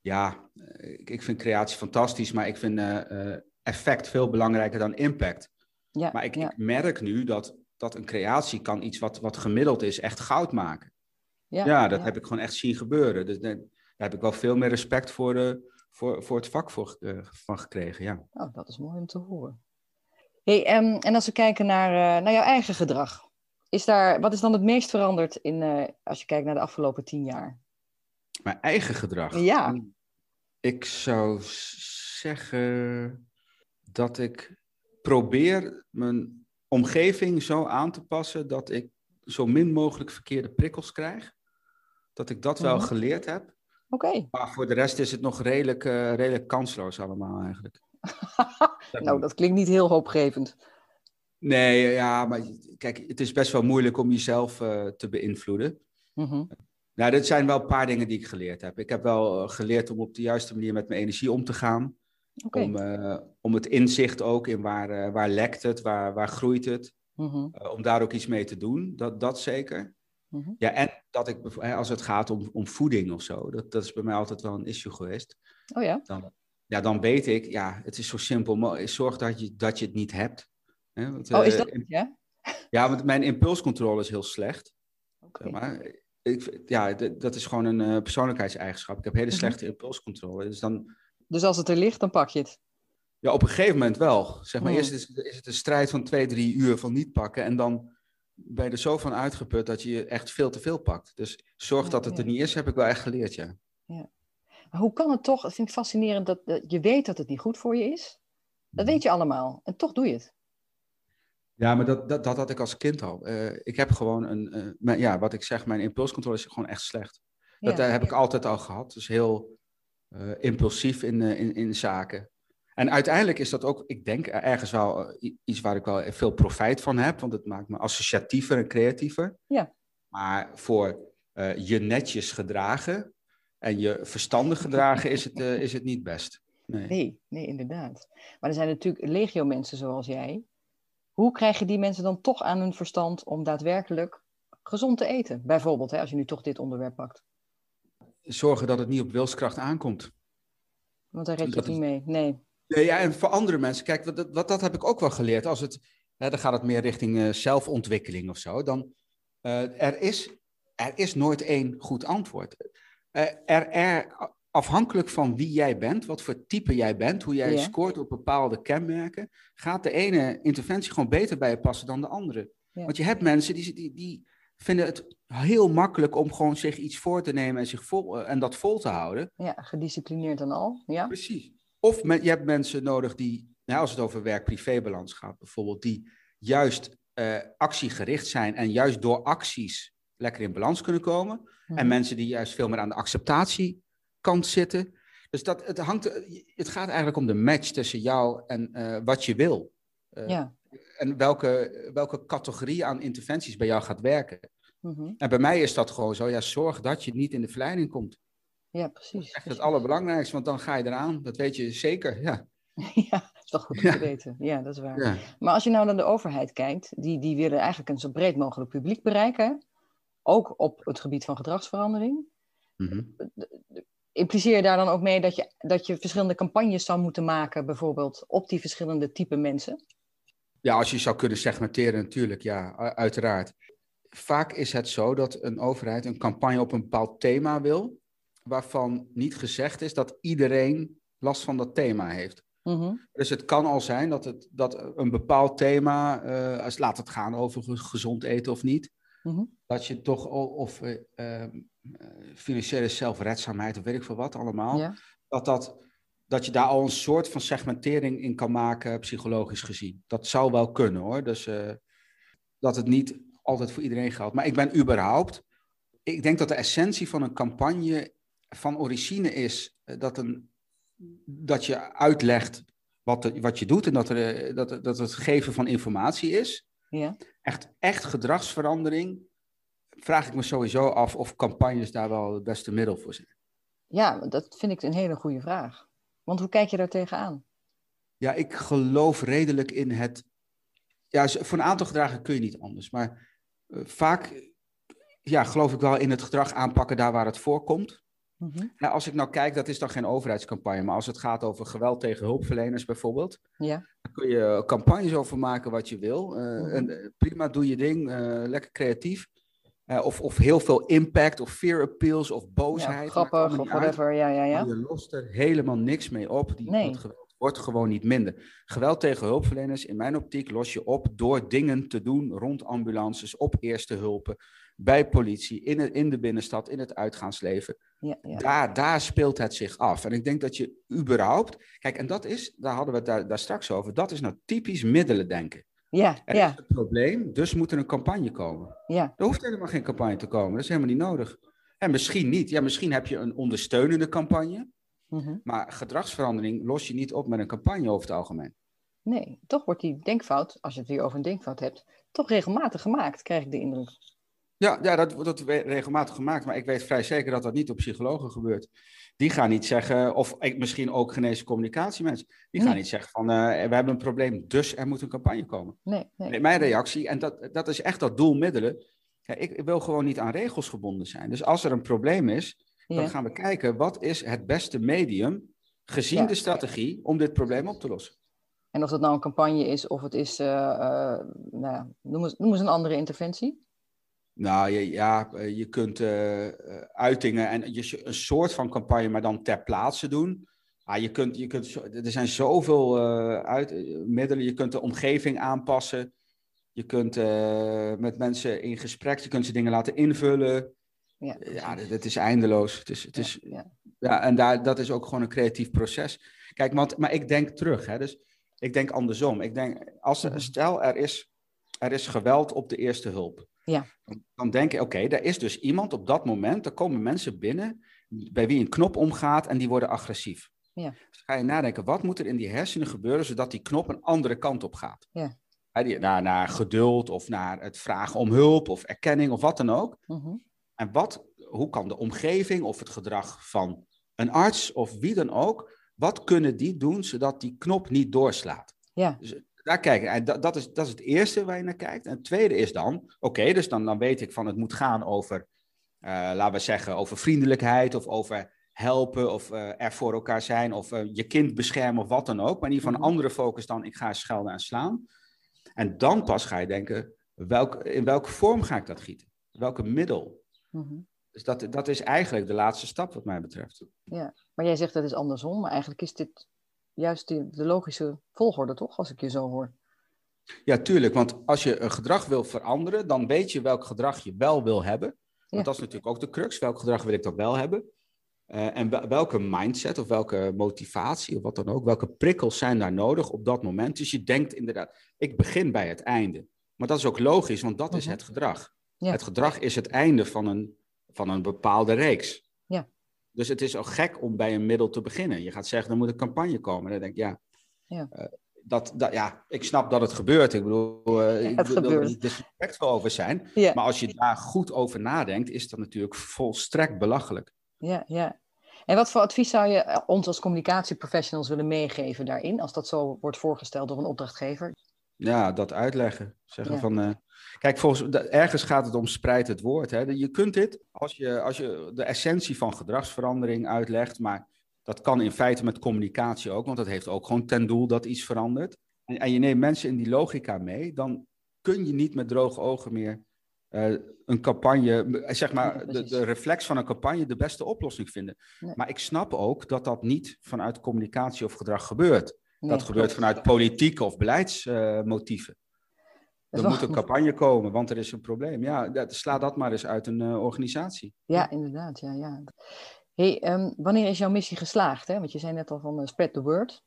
[0.04, 5.50] ja, eh, ik, vind creatie fantastisch, maar ik vind uh, effect veel belangrijker dan impact.
[5.92, 9.82] Ja, maar ik, ik, merk nu dat, dat een creatie kan iets wat, wat gemiddeld
[9.82, 10.94] is, echt goud maken.
[11.48, 13.26] Ja, ja dat heb ik gewoon echt zien gebeuren.
[13.26, 13.58] Dus daar,
[13.98, 17.60] heb ik wel veel meer respect voor, de, voor, voor het vak voor, uh, van
[17.60, 18.04] gekregen.
[18.04, 18.28] Ja.
[18.34, 19.62] Oh, dat is mooi om te horen.
[20.44, 23.30] Hey, ehm, en als we kijken naar, uh, naar jouw eigen gedrag,
[23.70, 26.62] is daar, wat is dan het meest veranderd in, uh, als je kijkt naar de
[26.62, 27.63] afgelopen tien jaar?
[28.44, 29.40] Mijn eigen gedrag?
[29.40, 29.82] Ja.
[30.60, 31.40] Ik zou
[32.22, 33.30] zeggen
[33.92, 34.62] dat ik
[35.02, 38.90] probeer mijn omgeving zo aan te passen dat ik
[39.24, 41.32] zo min mogelijk verkeerde prikkels krijg.
[42.14, 42.86] Dat ik dat wel Mhm.
[42.86, 43.54] geleerd heb.
[43.90, 44.28] Oké.
[44.32, 47.82] Maar voor de rest is het nog redelijk, eh, redelijk kansloos allemaal eigenlijk.
[49.06, 50.56] nou, dat klinkt niet heel hoopgevend.
[51.38, 52.42] Nee, ja, maar
[52.78, 55.80] kijk, het is best wel moeilijk om jezelf eh, te beïnvloeden.
[56.14, 56.44] Mhm.
[56.94, 58.80] Nou, dit zijn wel een paar dingen die ik geleerd heb.
[58.80, 61.54] Ik heb wel eh, geleerd om op de juiste manier met mijn energie om te
[61.54, 61.96] gaan.
[62.50, 66.66] Om, eh, om het inzicht ook in waar, eh, waar lekt het, waar, waar groeit
[66.66, 66.94] het.
[67.16, 67.48] Mhm.
[67.72, 69.94] om daar ook iets mee te doen, dat, dat zeker.
[70.28, 70.52] Mhm.
[70.58, 73.94] Ja, en dat ik, als het gaat om, om voeding of zo, dat, dat is
[73.94, 75.38] bij mij altijd wel een issue geweest.
[75.76, 76.00] Oh ja?
[76.04, 76.32] Dan,
[76.66, 78.88] ja, dan weet ik, ja, het is zo simpel.
[78.88, 80.50] Zorg dat je, dat je het niet hebt.
[80.94, 82.18] Hè, want, Oh, is dat ja?
[82.70, 84.74] Ja, want mijn impulscontrole is heel slecht.
[85.20, 85.50] Oké.
[85.50, 86.03] Maar.
[86.24, 88.98] Ik, ja, dat is gewoon een eh, persoonlijkheidseigenschap.
[88.98, 89.36] Ik heb hele Mhm.
[89.36, 90.46] slechte impulscontrole.
[90.46, 90.96] Dus dan,
[91.28, 92.60] Dus als het er ligt, dan pak je het.
[93.20, 94.38] ja, op een gegeven moment wel.
[94.42, 94.80] Zeg maar, Hmm.
[94.80, 97.44] eerst is, is het een strijd van twee, drie uur van niet pakken.
[97.44, 97.92] En dan
[98.34, 101.12] ben je er zo van uitgeput dat je echt veel te veel pakt.
[101.16, 102.24] Dus zorg Ja, dat het ja.
[102.24, 103.58] er niet is, heb ik wel echt geleerd, ja.
[104.72, 107.28] Maar hoe kan het toch, dat vind ik fascinerend, dat, dat je weet dat het
[107.28, 108.20] niet goed voor je is.
[108.70, 109.60] Dat weet je allemaal.
[109.64, 110.33] En toch doe je het.
[111.56, 113.26] Ja, maar dat, dat, dat had ik als kind al.
[113.26, 116.70] Eh, ik heb gewoon een, eh, mijn- ja, wat ik zeg, mijn impulscontrole is gewoon
[116.70, 117.22] echt slecht.
[117.60, 117.86] Dat Ja.
[117.86, 118.92] eh, heb ik altijd al gehad.
[118.94, 119.58] Dus heel
[120.40, 122.30] impulsief in, in, in zaken.
[122.74, 126.82] En uiteindelijk is dat ook, ik denk, ergens wel iets waar ik wel veel profijt
[126.82, 127.20] van heb.
[127.20, 129.36] Want het maakt me associatiever en creatiever.
[129.48, 129.74] Ja.
[130.08, 131.00] Maar voor
[131.58, 133.14] je netjes gedragen
[133.60, 136.42] en je verstandig gedragen is het, is het niet best.
[136.66, 136.88] Nee.
[136.88, 138.08] Nee, nee, inderdaad.
[138.40, 140.44] Maar er zijn natuurlijk legio mensen zoals jij.
[141.14, 144.22] Hoe krijg je die mensen dan toch aan hun verstand om daadwerkelijk
[144.64, 145.42] gezond te eten?
[145.46, 147.24] Bijvoorbeeld, hè, als je nu toch dit onderwerp pakt.
[148.22, 150.12] Zorgen dat het niet op wilskracht aankomt.
[151.10, 152.04] Want daar red je Dat het niet mee.
[152.06, 152.40] Nee.
[152.68, 155.46] Nee, ja, en voor andere mensen, kijk, wat, wat dat heb ik ook wel geleerd.
[155.46, 155.80] Als het,
[156.18, 158.64] hè, dan gaat het meer richting eh, zelfontwikkeling of zo.
[158.64, 158.94] Dan,
[159.42, 160.36] eh, er, is,
[160.76, 162.56] er is nooit één goed antwoord.
[163.12, 164.16] Eh, er, er,
[164.54, 167.62] afhankelijk van wie jij bent, wat voor type jij bent, hoe jij Ja.
[167.62, 172.08] scoort op bepaalde kenmerken, gaat de ene interventie gewoon beter bij je passen dan de
[172.08, 172.52] andere.
[172.72, 172.84] Ja.
[172.84, 176.98] Want je hebt mensen die, die, die vinden het heel makkelijk om gewoon zich iets
[176.98, 179.32] voor te nemen en, zich vol, eh, en dat vol te houden.
[179.36, 180.84] Ja, gedisciplineerd en al.
[180.86, 181.08] Ja.
[181.08, 181.52] Precies.
[181.80, 186.98] Of je hebt mensen nodig die, nou, als het over werk-privé-balans gaat bijvoorbeeld, die juist
[187.14, 191.42] eh, actiegericht zijn en juist door acties lekker in balans kunnen komen.
[191.68, 191.88] En Mhm.
[191.88, 192.96] mensen die juist veel meer aan de
[194.24, 194.94] acceptatiekant zitten.
[195.30, 196.04] Dus dat, het, hangt,
[196.56, 199.72] het gaat eigenlijk om de match tussen jou en eh, wat je wil.
[200.10, 200.54] Eh, Ja.
[200.98, 204.40] En welke, welke categorie aan interventies bij jou gaat werken.
[204.80, 205.12] Mhm.
[205.18, 207.90] En bij mij is dat gewoon zo, ja, zorg dat je niet in de verleiding
[207.90, 208.18] komt.
[208.70, 209.32] ja, precies.
[209.32, 211.22] Echt het allerbelangrijkste, want dan ga je eraan.
[211.24, 212.46] Dat weet je zeker, ja.
[213.10, 213.92] Ja, dat is wel goed om Ja.
[213.92, 214.36] te weten.
[214.40, 215.00] Ja, dat is waar.
[215.04, 215.16] ja.
[215.40, 218.36] Maar als je nou naar de overheid kijkt, die, die willen eigenlijk een zo breed
[218.36, 219.66] mogelijk publiek bereiken.
[220.22, 222.26] Ook op het gebied van gedragsverandering.
[222.76, 223.02] Mhm.
[224.14, 227.66] Impliceer je daar dan ook mee dat je, dat je verschillende campagnes zou moeten maken,
[227.66, 229.86] bijvoorbeeld op die verschillende type mensen?
[230.62, 233.54] Ja, als je zou kunnen segmenteren, natuurlijk, ja, uiteraard.
[234.10, 238.00] Vaak is het zo dat een overheid een campagne op een bepaald thema wil,
[238.44, 242.44] waarvan niet gezegd is dat iedereen last van dat thema heeft.
[242.64, 242.94] Mhm.
[243.12, 247.10] Dus het kan al zijn dat, het, dat een bepaald thema, eh, als laat het
[247.10, 248.92] gaan over ge- gezond eten of niet,
[249.24, 249.44] Mhm.
[249.66, 254.78] dat je toch, of eh, ehm, eh, financiële zelfredzaamheid of weet ik veel wat allemaal,
[255.28, 255.78] dat, dat,
[256.26, 260.04] dat je daar al een soort van segmentering in kan maken, psychologisch gezien.
[260.08, 261.24] Dat zou wel kunnen hoor.
[261.24, 261.72] Dus eh,
[262.60, 264.36] dat het niet altijd voor iedereen geldt.
[264.36, 265.44] Maar ik ben überhaupt.
[266.04, 268.14] Ik denk dat de essentie van een campagne
[268.50, 270.52] van origine is dat, een,
[271.26, 272.64] dat je uitlegt
[273.04, 276.68] wat, er- wat je doet en dat, er, dat, dat het geven van informatie is.
[276.98, 277.18] Ja.
[277.42, 279.22] Echt, echt gedragsverandering.
[279.90, 283.28] Vraag ik me sowieso af of campagnes daar wel het beste middel voor zijn.
[283.88, 285.88] ja, dat vind ik een hele goede vraag.
[286.24, 287.46] Want hoe kijk je daar tegenaan?
[288.18, 290.24] Ja, ik geloof redelijk in het.
[291.08, 292.90] Ja, voor een aantal gedragen kun je niet anders.
[292.90, 294.52] Maar eh, vaak
[295.22, 298.04] ja, geloof ik wel in het gedrag aanpakken daar waar het voorkomt.
[298.36, 298.68] Mhm.
[298.76, 300.84] Ja, als ik nou kijk, dat is dan geen overheidscampagne.
[300.84, 303.40] Maar als het gaat over geweld tegen hulpverleners bijvoorbeeld.
[303.58, 303.88] Ja.
[304.14, 306.38] Kun je campagnes over maken wat je wil.
[306.38, 306.70] Eh, Mhm.
[306.70, 308.10] en, eh, prima, doe je ding.
[308.10, 309.28] eh, lekker creatief.
[310.04, 313.04] Of, of heel veel impact of fear appeals of boosheid.
[313.06, 313.70] ja, grappig of uit.
[313.70, 314.14] whatever.
[314.14, 314.64] Ja, ja, ja.
[314.66, 316.58] Je lost er helemaal niks mee op.
[316.58, 316.96] Die, Nee.
[316.98, 318.62] Geweld wordt gewoon niet minder.
[318.66, 323.38] Geweld tegen hulpverleners, in mijn optiek, los je op door dingen te doen rond ambulances,
[323.38, 324.36] op eerste hulpen,
[324.84, 327.78] bij politie, in, in de binnenstad, in het uitgaansleven.
[328.00, 328.38] Ja, ja.
[328.38, 330.06] Daar, daar speelt het zich af.
[330.06, 331.58] En ik denk dat je überhaupt.
[331.80, 334.36] Kijk, en dat is, daar hadden we het daar, daar straks over, dat is nou
[334.46, 335.66] typisch middelen denken.
[335.90, 338.76] ja, Er ja, is een probleem, dus moet er een campagne komen.
[338.88, 339.14] ja.
[339.16, 341.38] Er hoeft helemaal geen campagne te komen, dat is helemaal niet nodig.
[341.78, 342.50] En misschien niet.
[342.50, 344.72] Ja, misschien heb je een ondersteunende campagne,
[345.08, 345.38] Mhm.
[345.44, 348.56] maar gedragsverandering los je niet op met een campagne over het algemeen.
[349.02, 352.82] Nee, toch wordt die denkfout, als je het weer over een denkfout hebt, toch regelmatig
[352.82, 353.90] gemaakt, krijg ik de indruk.
[354.58, 357.76] Ja, ja dat wordt regelmatig gemaakt, maar ik weet vrij zeker dat dat niet op
[357.78, 358.68] psychologen gebeurt.
[359.16, 362.80] Die gaan niet zeggen, of ik- misschien ook geneesche communicatiemensen, die gaan Nee.
[362.80, 363.36] niet zeggen van eh,
[363.68, 365.78] we hebben een probleem, dus er moet een campagne komen.
[365.84, 366.40] Nee, nee.
[366.40, 368.86] Mijn reactie, en dat, dat is echt dat doelmiddelen.
[369.24, 371.30] Ja, ik, ik wil gewoon niet aan regels gebonden zijn.
[371.30, 373.08] Dus als er een probleem is, dan Ja.
[373.08, 375.54] gaan we kijken wat is het beste medium,
[375.86, 376.26] gezien Ja.
[376.26, 378.16] de strategie, om dit probleem op te lossen.
[378.72, 380.48] En of dat nou een campagne is of het is, eh,
[381.52, 383.66] nou, ja, noem, eens, noem eens een andere interventie.
[384.34, 386.56] Nou je, ja, eh, je kunt eh, eh,
[386.92, 390.48] uitingen en je, een soort van campagne, maar dan ter plaatse doen.
[390.84, 393.00] Ah, je kunt, je kunt, er zijn zoveel
[393.46, 393.72] uit,
[394.08, 394.44] middelen.
[394.44, 396.14] Je kunt de omgeving aanpassen.
[396.72, 397.16] Je kunt
[398.00, 400.74] met mensen in gesprek, je kunt ze dingen laten invullen.
[401.18, 402.80] Ja, Ja, dit is eindeloos.
[402.80, 403.72] Het is, het is, ja.
[404.00, 406.20] ja, en daar, dat is ook gewoon een creatief proces.
[406.54, 407.86] Kijk, want, maar ik denk terug.
[407.86, 408.18] Hè, dus
[408.58, 409.42] ik denk andersom.
[409.42, 410.34] Ik denk, als Mhm.
[410.34, 411.32] er, stel er is,
[411.80, 413.48] er is geweld op de eerste hulp.
[413.64, 413.86] Ja.
[414.06, 417.40] Dan, dan denk ik, oké, er is dus iemand op dat moment, er komen mensen
[417.40, 420.50] binnen bij wie een knop omgaat en die worden agressief.
[420.74, 420.90] Ja.
[420.90, 424.02] Dus ga je nadenken, wat moet er in die hersenen gebeuren zodat die knop een
[424.02, 425.08] andere kant op gaat?
[425.12, 425.38] Ja.
[425.72, 429.58] Hè, die- naar, naar geduld of naar het vragen om hulp of erkenning of wat
[429.58, 429.98] dan ook.
[430.06, 430.36] Mhm.
[430.76, 435.30] En wat, hoe kan de omgeving of het gedrag van een arts of wie dan
[435.30, 438.74] ook, wat kunnen die doen zodat die knop niet doorslaat?
[438.94, 440.10] ja, Dus daar kijken.
[440.10, 442.06] En dat, dat, is, dat is het eerste waar je naar kijkt.
[442.06, 445.04] En het tweede is dan, oké, dus dan, dan weet ik van het moet gaan
[445.04, 445.48] over,
[446.00, 450.74] eh, laten we zeggen, over vriendelijkheid of over helpen of eh, er voor elkaar zijn
[450.74, 452.60] of eh, je kind beschermen of wat dan ook.
[452.60, 453.10] Maar in ieder geval een Mhm.
[453.10, 455.08] andere focus dan ik ga schelden en slaan.
[455.74, 459.28] En dan pas ga je denken, welk, in welke vorm ga ik dat gieten?
[459.52, 460.42] Welke middel?
[460.70, 461.00] mhm.
[461.32, 463.86] Dus dat, dat is eigenlijk de laatste stap wat mij betreft.
[464.54, 466.48] Maar jij zegt dat is andersom, maar eigenlijk is dit
[466.94, 468.98] juist de, de logische volgorde, toch?
[468.98, 469.74] Als ik je zo hoor.
[470.66, 471.14] Ja, tuurlijk.
[471.14, 474.84] Want als je een gedrag wil veranderen, dan weet je welk gedrag je wel wil
[474.84, 475.08] hebben.
[475.40, 475.64] Want Ja.
[475.64, 476.60] dat is natuurlijk ook de crux.
[476.60, 477.84] Welk gedrag wil ik dan wel hebben?
[478.46, 482.80] Eh, en wel- welke mindset of welke motivatie of wat dan ook, welke prikkels zijn
[482.80, 483.98] daar nodig op dat moment?
[483.98, 486.46] Dus je denkt inderdaad, ik begin bij het einde.
[486.76, 488.14] Maar dat is ook logisch, want dat is Mhm.
[488.14, 488.74] het gedrag.
[488.98, 489.12] Ja.
[489.12, 490.78] Het gedrag is het einde van een,
[491.08, 492.52] van een bepaalde reeks.
[493.34, 495.44] Dus het is ook gek om bij een middel te beginnen.
[495.44, 496.92] Je gaat zeggen, er moet een campagne komen.
[496.92, 497.40] Dan denk ik, ja,
[497.86, 498.08] Ja.
[498.12, 498.26] eh,
[498.66, 500.54] dat, dat, ja, ik snap dat het gebeurt.
[500.54, 502.08] Ik bedoel, eh, ik wil er gebeurt.
[502.08, 503.50] niet disrespectvol over zijn.
[503.54, 507.54] Ja, Maar als je daar goed over nadenkt, is dat natuurlijk volstrekt belachelijk.
[507.78, 508.42] ja, ja.
[508.86, 512.88] En wat voor advies zou je eh, ons als communicatieprofessionals willen meegeven daarin, als dat
[512.88, 514.74] zo wordt voorgesteld door een opdrachtgever?
[515.24, 516.36] Ja, dat uitleggen.
[516.46, 516.82] Zeggen Ja.
[516.82, 517.10] van, eh,
[517.60, 519.92] kijk, volgens, ergens gaat het om spreid het woord.
[519.92, 520.00] Hè.
[520.00, 524.48] Je kunt dit, als je, als je de essentie van gedragsverandering uitlegt, maar
[524.84, 528.06] dat kan in feite met communicatie ook, want dat heeft ook gewoon ten doel dat
[528.06, 528.78] iets verandert.
[529.06, 531.26] En, en je neemt mensen in die logica mee, dan
[531.62, 533.22] kun je niet met droge ogen meer
[533.70, 533.94] eh,
[534.26, 538.10] een campagne, eh, zeg Ja, maar, de, de reflex van een campagne de beste oplossing
[538.10, 538.36] vinden.
[538.60, 538.74] Nee.
[538.76, 542.38] Maar ik snap ook dat dat niet vanuit communicatie of gedrag gebeurt.
[542.64, 543.20] Nee, dat gebeurt klopt.
[543.20, 545.56] vanuit politieke of beleidsmotieven.
[546.50, 548.64] Er moet een campagne komen, want er is een probleem.
[548.64, 551.14] Ja, dat, sla dat maar eens uit een eh, organisatie.
[551.26, 552.00] Ja, inderdaad.
[552.00, 552.44] Ja, ja.
[553.14, 555.08] Hey, ehm, wanneer is jouw missie geslaagd?
[555.08, 555.20] Hè?
[555.20, 556.84] Want je zei net al van eh, spread the word.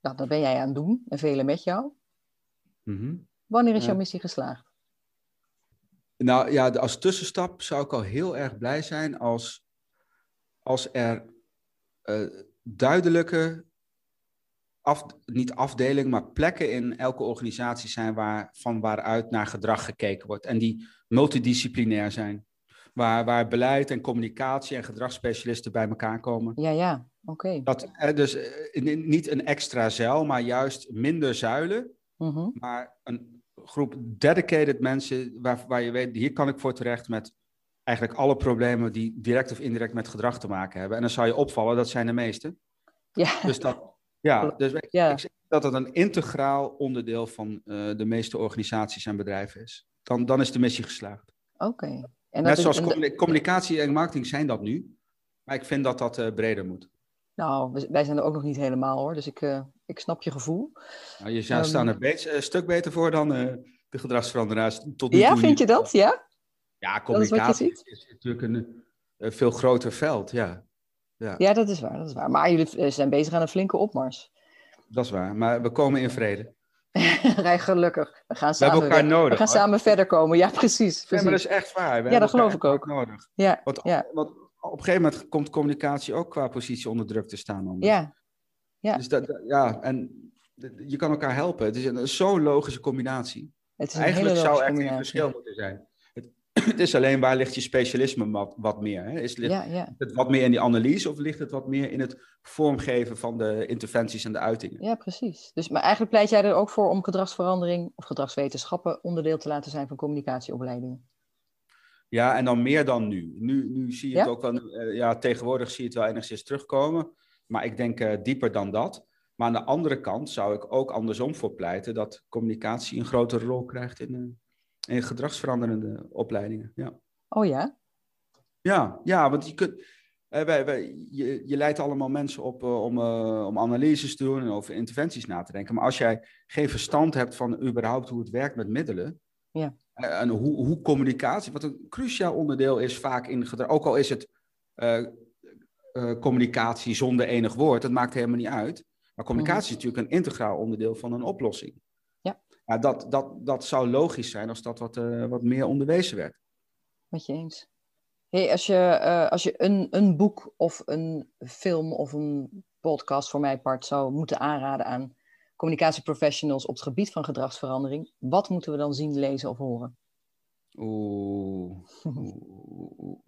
[0.00, 1.92] Nou, dat ben jij aan het doen en velen met jou.
[2.82, 3.14] Mhm.
[3.46, 3.86] Wanneer is Ja.
[3.86, 4.66] jouw missie geslaagd?
[6.16, 9.64] Nou ja, als tussenstap zou ik al heel erg blij zijn als,
[10.62, 11.24] als er
[12.02, 12.26] eh,
[12.62, 13.64] duidelijke,
[14.88, 20.26] af, niet afdeling, maar plekken in elke organisatie zijn waar, van waaruit naar gedrag gekeken
[20.26, 20.46] wordt.
[20.46, 22.46] En die multidisciplinair zijn.
[22.94, 26.52] Waar, waar beleid en communicatie en gedragsspecialisten bij elkaar komen.
[26.56, 27.06] Ja, ja.
[27.24, 27.62] Oké.
[27.62, 31.90] Dat, eh, dus eh, niet een extra zeil, maar juist minder zuilen.
[32.16, 32.48] Mhm.
[32.52, 37.34] Maar een groep dedicated mensen waar, waar je weet, hier kan ik voor terecht met
[37.84, 40.96] eigenlijk alle problemen die direct of indirect met gedrag te maken hebben.
[40.96, 42.56] En dan zou je opvallen, dat zijn de meeste.
[43.12, 45.10] Ja, Dus dat, ja, dus ik, Ja.
[45.10, 49.86] ik zeg dat het een integraal onderdeel van eh, de meeste organisaties en bedrijven is.
[50.02, 51.32] Dan, dan is de missie geslaagd.
[51.56, 52.08] oké.
[52.30, 52.80] En Net zoals
[53.16, 54.96] communicatie en marketing zijn dat nu.
[55.42, 56.88] Maar ik vind dat dat eh, breder moet.
[57.34, 60.30] Nou, wij zijn er ook nog niet helemaal hoor, dus ik, uh, ik snap je
[60.30, 60.72] gevoel.
[61.18, 63.28] Nou, je um, staan er een, een stuk beter voor dan
[63.88, 65.36] de gedragsveranderaars tot nu ja, toe.
[65.36, 65.92] Ja, vind je dat?
[65.92, 66.26] Ja?
[66.78, 68.84] Ja, communicatie is, is, natuurlijk een,
[69.16, 70.66] een, veel groter veld, ja.
[71.18, 71.34] Ja.
[71.38, 72.30] Ja, dat is waar, dat is waar.
[72.30, 74.32] Maar jullie zijn bezig aan een flinke opmars.
[74.88, 76.54] Dat is waar, maar we komen in vrede.
[77.36, 78.24] Rij gelukkig.
[78.26, 79.30] We gaan we samen, hebben elkaar nodig.
[79.30, 79.56] We gaan hoor.
[79.56, 80.38] samen verder komen.
[80.38, 81.04] Ja, precies.
[81.04, 81.10] precies.
[81.10, 82.02] Ja, maar dat is echt waar.
[82.02, 82.86] We ja, dat geloof ik ook.
[82.86, 83.28] Nodig.
[83.34, 84.06] Ja, want, ja.
[84.12, 87.66] want op een gegeven moment komt communicatie ook qua positie onder druk te staan.
[87.66, 87.86] Anders.
[87.86, 88.14] Ja.
[88.78, 88.96] ja.
[88.96, 90.30] Dus dat, ja, en
[90.86, 91.66] je kan elkaar helpen.
[91.66, 93.52] Het is een zo'n logische combinatie.
[93.76, 94.96] Het is een Eigenlijk zou er combinatie.
[94.96, 95.88] verschil moeten zijn.
[96.70, 99.04] Het, is alleen waar ligt je specialisme wat, wat meer?
[99.04, 99.20] Hè?
[99.20, 99.94] Is, ligt Ja, ja.
[99.98, 103.38] het wat meer in die analyse of ligt het wat meer in het vormgeven van
[103.38, 104.82] de interventies en de uitingen?
[104.82, 105.50] ja, precies.
[105.54, 109.70] Dus, maar eigenlijk pleit jij er ook voor om gedragsverandering of gedragswetenschappen onderdeel te laten
[109.70, 111.08] zijn van communicatieopleidingen.
[112.08, 113.36] Ja, en dan meer dan nu.
[113.38, 114.20] Nu, nu zie je Ja?
[114.20, 117.10] het ook wel, eh, ja, tegenwoordig zie je het wel enigszins terugkomen.
[117.46, 119.06] Maar ik denk eh, dieper dan dat.
[119.34, 123.46] Maar aan de andere kant zou ik ook andersom voor pleiten dat communicatie een grotere
[123.46, 124.38] rol krijgt in,
[124.88, 126.72] in gedragsveranderende opleidingen.
[126.74, 126.98] Ja,
[127.28, 127.78] Oh ja?
[128.60, 129.82] ja, ja want je kunt.
[130.28, 134.24] eh, wij, wij, je, je leidt allemaal mensen op eh, om, eh, om analyses te
[134.24, 135.74] doen en over interventies na te denken.
[135.74, 139.20] Maar als jij geen verstand hebt van überhaupt hoe het werkt met middelen.
[139.50, 139.74] Ja.
[139.94, 143.68] En hoe, hoe communicatie, wat een cruciaal onderdeel is vaak in gedrag.
[143.68, 144.28] Ook al is het
[146.20, 148.84] communicatie zonder enig woord, dat maakt helemaal niet uit.
[149.14, 151.74] Maar communicatie is natuurlijk een integraal onderdeel van een oplossing.
[152.20, 152.40] Ja.
[152.66, 156.38] Ja, dat, dat, dat zou logisch zijn als dat wat, eh, wat meer onderwezen werd.
[157.08, 157.68] Met je eens.
[158.28, 163.30] Hey, als je, eh, als je een, een boek of een film of een podcast
[163.30, 165.16] voor mij part zou moeten aanraden aan
[165.56, 169.96] communicatieprofessionals op het gebied van gedragsverandering, wat moeten we dan zien, lezen of horen?
[170.76, 171.84] Oeh.
[172.04, 173.18] Oeh.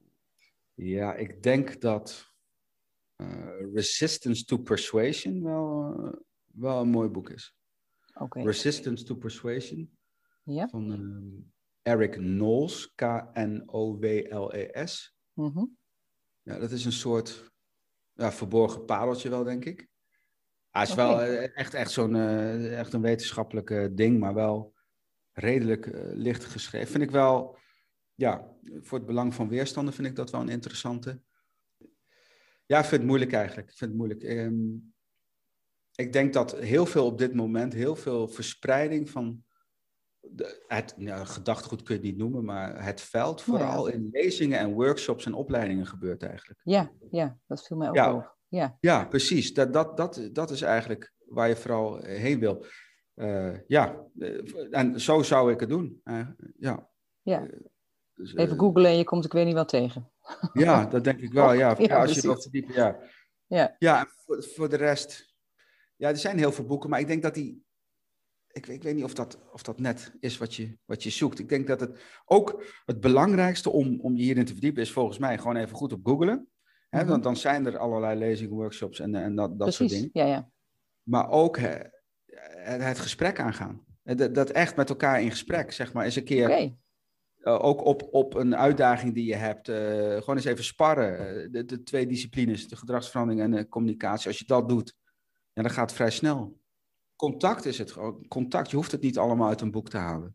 [0.74, 2.34] Ja, ik denk dat
[3.16, 5.94] eh, Resistance to Persuasion wel,
[6.46, 7.54] wel een mooi boek is.
[8.28, 9.98] Resistance to Persuasion
[10.42, 10.68] Ja?
[10.68, 11.28] van ehm,
[11.82, 15.16] Eric Knowles, K-N-O-W-L-E-S.
[15.32, 15.64] Mhm.
[16.42, 17.50] Ja, dat is een soort
[18.12, 19.88] ja, verborgen pareltje wel, denk ik.
[20.70, 24.74] Hij is wel eh, echt, echt zo'n eh, echt een wetenschappelijk ding, maar wel
[25.32, 26.88] redelijk eh, licht geschreven.
[26.88, 27.58] Vind ik wel,
[28.14, 31.20] ja, voor het belang van weerstanden vind ik dat wel een interessante.
[32.66, 33.70] Ja, ik vind het moeilijk eigenlijk.
[33.70, 34.22] Ik vind het moeilijk.
[34.22, 34.76] Ehm,
[36.00, 39.44] ik denk dat heel veel op dit moment, heel veel verspreiding van
[40.20, 43.44] de, het gedachtegoed kun je het niet noemen, maar het veld ja.
[43.44, 46.60] vooral in lezingen en workshops en opleidingen gebeurt eigenlijk.
[46.64, 48.14] Ja, ja, dat viel mij ook Ja.
[48.14, 48.38] op.
[48.48, 49.54] Ja, Ja, precies.
[49.54, 52.64] Dat, dat, dat, dat is eigenlijk waar je vooral heen wil.
[53.14, 54.38] Eh, ja, eh,
[54.70, 56.00] en zo zou ik het doen.
[56.04, 56.26] Eh,
[56.58, 56.90] ja.
[57.22, 57.46] Ja.
[58.14, 60.10] Dus, even googlen en je komt ik weet niet wat tegen.
[60.52, 61.52] Ja, dat denk ik wel.
[61.52, 62.98] Ja, als je wilt verdiepen, ja.
[63.78, 64.06] Ja.
[64.24, 65.29] Voor, voor de rest...
[66.00, 67.64] Ja, er zijn heel veel boeken, maar ik denk dat die...
[68.52, 71.38] Ik, ik weet niet of dat, of dat net is wat je, wat je zoekt.
[71.38, 75.18] Ik denk dat het ook het belangrijkste om, om je hierin te verdiepen is volgens
[75.18, 76.48] mij gewoon even goed op googlen.
[76.88, 77.08] Hè, Mhm.
[77.08, 80.10] dan, dan zijn er allerlei lezingen, workshops en, en dat, dat soort Precies.
[80.12, 80.28] dingen.
[80.28, 80.50] Ja, ja.
[81.02, 81.78] Maar ook hè,
[82.78, 83.84] het, gesprek aangaan.
[84.02, 86.72] Dat, dat echt met elkaar in gesprek, zeg maar, eens een keer...
[87.40, 89.68] Uh, ook op, op een uitdaging die je hebt.
[89.68, 89.76] uh,
[90.16, 91.52] gewoon eens even sparren.
[91.52, 94.28] De, de, twee disciplines, de gedragsverandering en de communicatie.
[94.28, 94.94] Als je dat doet,
[95.62, 96.58] ja, dan gaat vrij snel.
[97.16, 98.26] Contact is het gewoon.
[98.28, 100.34] Contact, je hoeft het niet allemaal uit een boek te halen.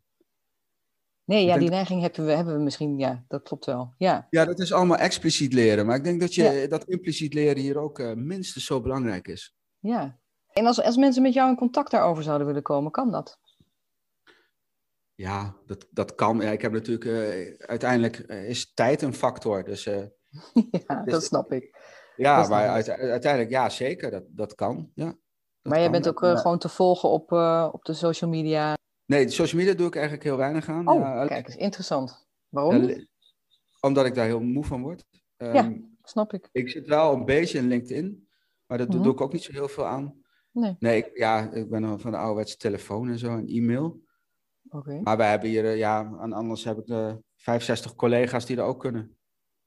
[1.23, 2.97] Nee, ja, denk- die neiging hebben we, hebben we misschien.
[2.97, 3.93] Ja, dat klopt wel.
[3.97, 5.85] Ja, Ja, dat is allemaal expliciet leren.
[5.85, 6.67] Maar ik denk dat, je, Ja.
[6.67, 9.55] dat impliciet leren hier ook uh, minstens zo belangrijk is.
[9.79, 10.19] ja.
[10.53, 13.39] En als, als mensen met jou in contact daarover zouden willen komen, kan dat?
[15.15, 16.39] Ja, dat, dat kan.
[16.41, 17.05] Ja, ik heb natuurlijk...
[17.05, 19.63] uh, uiteindelijk is tijd een factor.
[19.63, 21.75] Dus ja, Dus- dat snap ik.
[22.15, 22.67] Ja, Dat is maar
[22.99, 24.11] uiteindelijk, ja, zeker.
[24.11, 24.91] Dat, dat kan.
[24.95, 25.15] Ja, dat
[25.61, 25.91] Maar jij kan.
[25.91, 28.73] bent ook Maar- gewoon te volgen op, uh, op de social media.
[29.05, 30.87] Nee, social media doe ik eigenlijk heel weinig aan.
[30.87, 32.27] Oh, ja, kijk eens, interessant.
[32.49, 32.89] Waarom?
[33.81, 35.05] Omdat ik daar heel moe van word.
[35.37, 35.73] Ehm, Ja.
[36.03, 36.49] Snap ik.
[36.51, 38.27] Ik zit wel een beetje in LinkedIn,
[38.65, 39.03] maar dat doe- Mhm.
[39.05, 40.23] doe ik ook niet zo heel veel aan.
[40.51, 40.75] Nee.
[40.79, 43.99] Nee, ik, ja, ik ben van de ouderwetse telefoon en zo en e-mail.
[44.69, 44.99] Oké.
[45.03, 48.63] Maar wij hebben hier, eh, ja, en anders heb ik de 65 collega's die er
[48.63, 49.17] ook kunnen.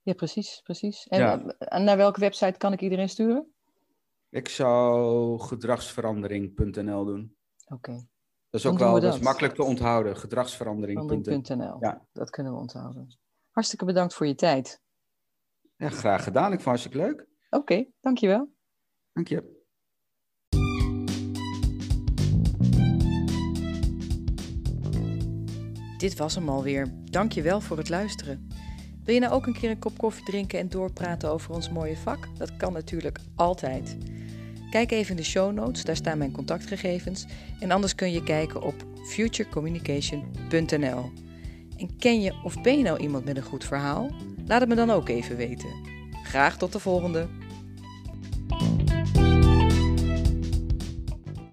[0.02, 1.06] Ja, precies, precies.
[1.08, 1.44] En Ja.
[1.58, 3.52] en naar welke website kan ik iedereen sturen?
[4.30, 7.37] Ik zou gedragsverandering.nl doen.
[7.66, 7.92] Oké.
[8.50, 9.24] Dat is ook wel we dat is dat.
[9.24, 10.16] makkelijk te onthouden.
[10.16, 11.06] Gedragsverandering.nl.
[11.06, 11.76] Verandering.nl.
[11.80, 12.06] Ja.
[12.12, 13.18] Dat kunnen we onthouden.
[13.50, 14.80] Hartstikke bedankt voor je tijd.
[15.76, 16.52] Ja, graag gedaan.
[16.52, 17.26] Ik vond het hartstikke leuk.
[17.50, 18.52] Oké, dankjewel.
[19.12, 19.56] Dank je.
[25.98, 26.87] Dit was hem alweer.
[27.04, 28.46] Dank je wel voor het luisteren.
[29.08, 31.96] Wil je nou ook een keer een kop koffie drinken en doorpraten over ons mooie
[31.96, 32.28] vak?
[32.38, 33.96] Dat kan natuurlijk altijd.
[34.70, 37.26] Kijk even in de show notes, daar staan mijn contactgegevens.
[37.60, 41.10] En anders kun je kijken op futurecommunication.nl.
[41.76, 44.10] En ken je of ben je nou iemand met een goed verhaal?
[44.46, 45.70] Laat het me dan ook even weten.
[46.22, 47.38] Graag tot de volgende!